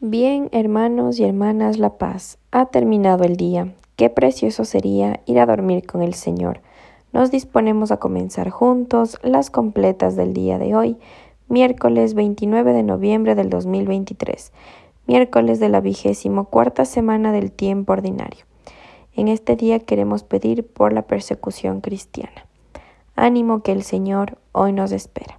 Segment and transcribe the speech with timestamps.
[0.00, 2.38] Bien, hermanos y hermanas, la paz.
[2.50, 3.72] Ha terminado el día.
[3.96, 6.60] Qué precioso sería ir a dormir con el Señor.
[7.12, 10.96] Nos disponemos a comenzar juntos las completas del día de hoy,
[11.48, 14.52] miércoles 29 de noviembre del 2023,
[15.06, 18.44] miércoles de la vigésimo cuarta semana del tiempo ordinario.
[19.14, 22.46] En este día queremos pedir por la persecución cristiana.
[23.14, 25.38] Ánimo que el Señor hoy nos espera.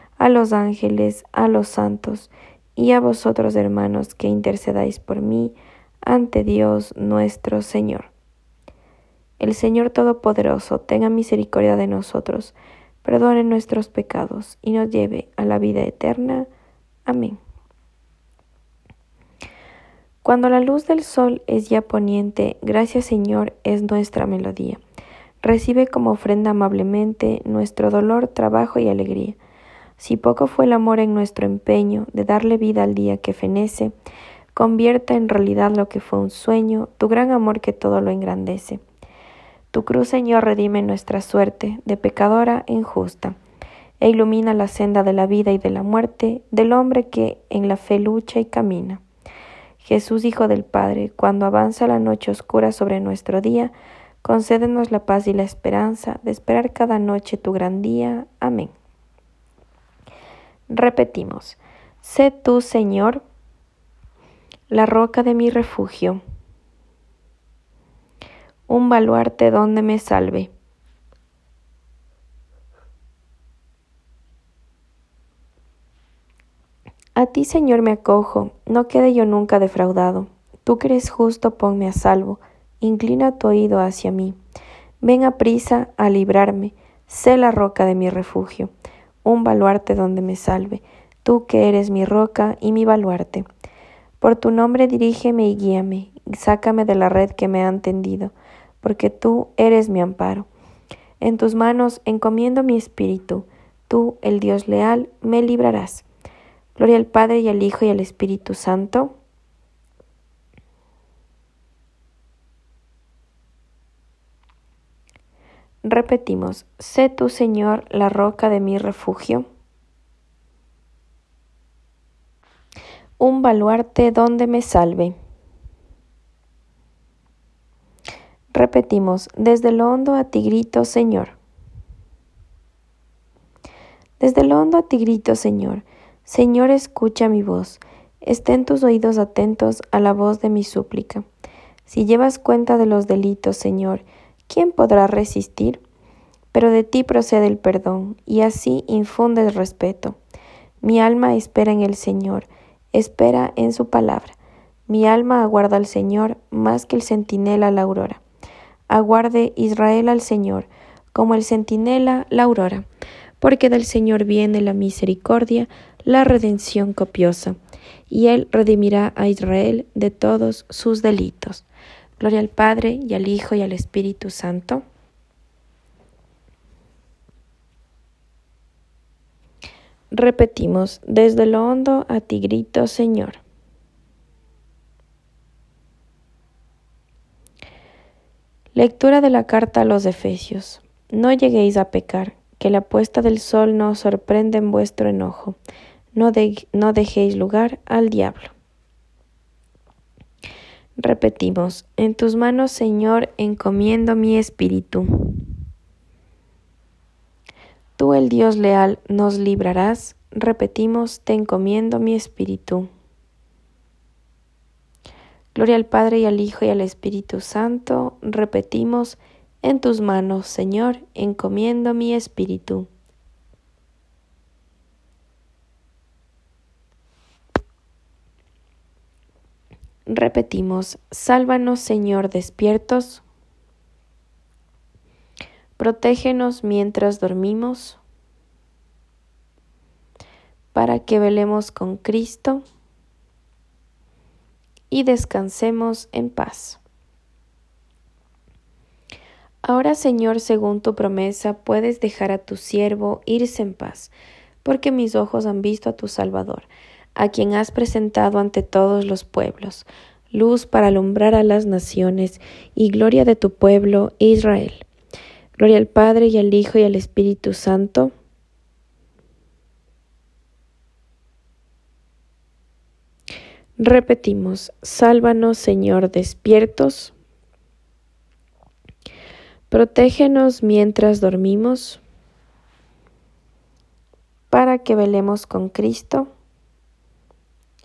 [0.21, 2.29] a los ángeles, a los santos,
[2.75, 5.51] y a vosotros, hermanos, que intercedáis por mí
[5.99, 8.11] ante Dios nuestro Señor.
[9.39, 12.53] El Señor Todopoderoso tenga misericordia de nosotros,
[13.01, 16.45] perdone nuestros pecados y nos lleve a la vida eterna.
[17.03, 17.39] Amén.
[20.21, 24.79] Cuando la luz del sol es ya poniente, gracias Señor es nuestra melodía.
[25.41, 29.35] Recibe como ofrenda amablemente nuestro dolor, trabajo y alegría
[30.01, 33.91] si poco fue el amor en nuestro empeño de darle vida al día que fenece,
[34.55, 38.79] convierta en realidad lo que fue un sueño, tu gran amor que todo lo engrandece.
[39.69, 43.35] Tu cruz, Señor, redime nuestra suerte de pecadora e injusta,
[43.99, 47.67] e ilumina la senda de la vida y de la muerte del hombre que en
[47.67, 49.01] la fe lucha y camina.
[49.77, 53.71] Jesús, Hijo del Padre, cuando avanza la noche oscura sobre nuestro día,
[54.23, 58.25] concédenos la paz y la esperanza de esperar cada noche tu gran día.
[58.39, 58.80] Amén.
[60.73, 61.57] Repetimos,
[61.99, 63.23] sé tú, Señor,
[64.69, 66.21] la roca de mi refugio,
[68.67, 70.49] un baluarte donde me salve.
[77.15, 80.27] A ti, Señor, me acojo, no quede yo nunca defraudado.
[80.63, 82.39] Tú que eres justo, ponme a salvo,
[82.79, 84.35] inclina tu oído hacia mí.
[85.01, 86.73] Ven a prisa a librarme,
[87.07, 88.69] sé la roca de mi refugio
[89.23, 90.81] un baluarte donde me salve,
[91.23, 93.45] tú que eres mi roca y mi baluarte.
[94.19, 98.31] Por tu nombre dirígeme y guíame, y sácame de la red que me han tendido,
[98.79, 100.45] porque tú eres mi amparo.
[101.19, 103.45] En tus manos encomiendo mi espíritu,
[103.87, 106.03] tú, el Dios leal, me librarás.
[106.75, 109.15] Gloria al Padre y al Hijo y al Espíritu Santo
[115.83, 119.45] Repetimos, sé tú, Señor, la roca de mi refugio,
[123.17, 125.15] un baluarte donde me salve.
[128.53, 131.29] Repetimos, desde lo hondo a ti grito, Señor.
[134.19, 135.83] Desde lo hondo a ti grito, Señor.
[136.23, 137.79] Señor, escucha mi voz.
[138.19, 141.23] Estén tus oídos atentos a la voz de mi súplica.
[141.85, 144.03] Si llevas cuenta de los delitos, Señor,
[144.51, 145.79] ¿quién podrá resistir?
[146.51, 150.15] Pero de ti procede el perdón, y así infundes respeto.
[150.81, 152.47] Mi alma espera en el Señor,
[152.91, 154.33] espera en su palabra.
[154.87, 158.21] Mi alma aguarda al Señor más que el centinela la aurora.
[158.89, 160.65] Aguarde Israel al Señor,
[161.13, 162.83] como el centinela la aurora,
[163.39, 165.69] porque del Señor viene la misericordia,
[166.03, 167.55] la redención copiosa,
[168.09, 171.63] y Él redimirá a Israel de todos sus delitos.
[172.21, 174.83] Gloria al Padre y al Hijo y al Espíritu Santo.
[180.11, 183.37] Repetimos, desde lo hondo a ti grito, Señor.
[188.75, 190.83] Lectura de la carta a los Efesios.
[191.09, 195.55] No lleguéis a pecar, que la puesta del sol no os sorprenda en vuestro enojo.
[196.13, 196.31] No,
[196.71, 198.60] no dejéis lugar al diablo.
[200.97, 205.05] Repetimos, en tus manos, Señor, encomiendo mi espíritu.
[207.95, 210.15] Tú, el Dios leal, nos librarás.
[210.31, 212.89] Repetimos, te encomiendo mi espíritu.
[215.53, 218.17] Gloria al Padre y al Hijo y al Espíritu Santo.
[218.21, 219.17] Repetimos,
[219.61, 222.87] en tus manos, Señor, encomiendo mi espíritu.
[230.13, 233.23] Repetimos, sálvanos Señor despiertos,
[235.77, 237.97] protégenos mientras dormimos,
[240.73, 242.61] para que velemos con Cristo
[244.89, 246.81] y descansemos en paz.
[249.61, 254.11] Ahora, Señor, según tu promesa, puedes dejar a tu siervo irse en paz,
[254.61, 256.63] porque mis ojos han visto a tu Salvador,
[257.15, 259.85] a quien has presentado ante todos los pueblos,
[260.31, 262.39] luz para alumbrar a las naciones
[262.73, 264.73] y gloria de tu pueblo Israel.
[265.57, 268.11] Gloria al Padre y al Hijo y al Espíritu Santo.
[273.77, 277.13] Repetimos, sálvanos Señor despiertos.
[279.69, 281.99] Protégenos mientras dormimos,
[284.49, 286.27] para que velemos con Cristo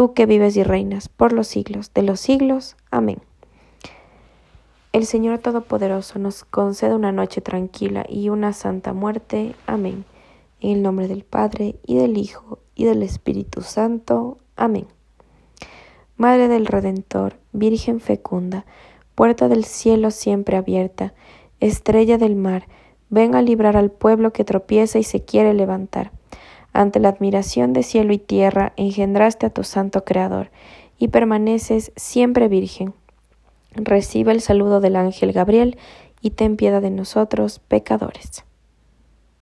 [0.00, 2.74] tú que vives y reinas por los siglos de los siglos.
[2.90, 3.18] Amén.
[4.94, 9.54] El Señor Todopoderoso nos conceda una noche tranquila y una santa muerte.
[9.66, 10.06] Amén.
[10.62, 14.38] En el nombre del Padre, y del Hijo, y del Espíritu Santo.
[14.56, 14.86] Amén.
[16.16, 18.64] Madre del Redentor, Virgen fecunda,
[19.14, 21.12] puerta del cielo siempre abierta,
[21.60, 22.68] estrella del mar,
[23.10, 26.10] ven a librar al pueblo que tropieza y se quiere levantar.
[26.72, 30.50] Ante la admiración de cielo y tierra engendraste a tu santo Creador,
[30.98, 32.94] y permaneces siempre virgen.
[33.72, 35.78] Recibe el saludo del ángel Gabriel,
[36.20, 38.44] y ten piedad de nosotros, pecadores.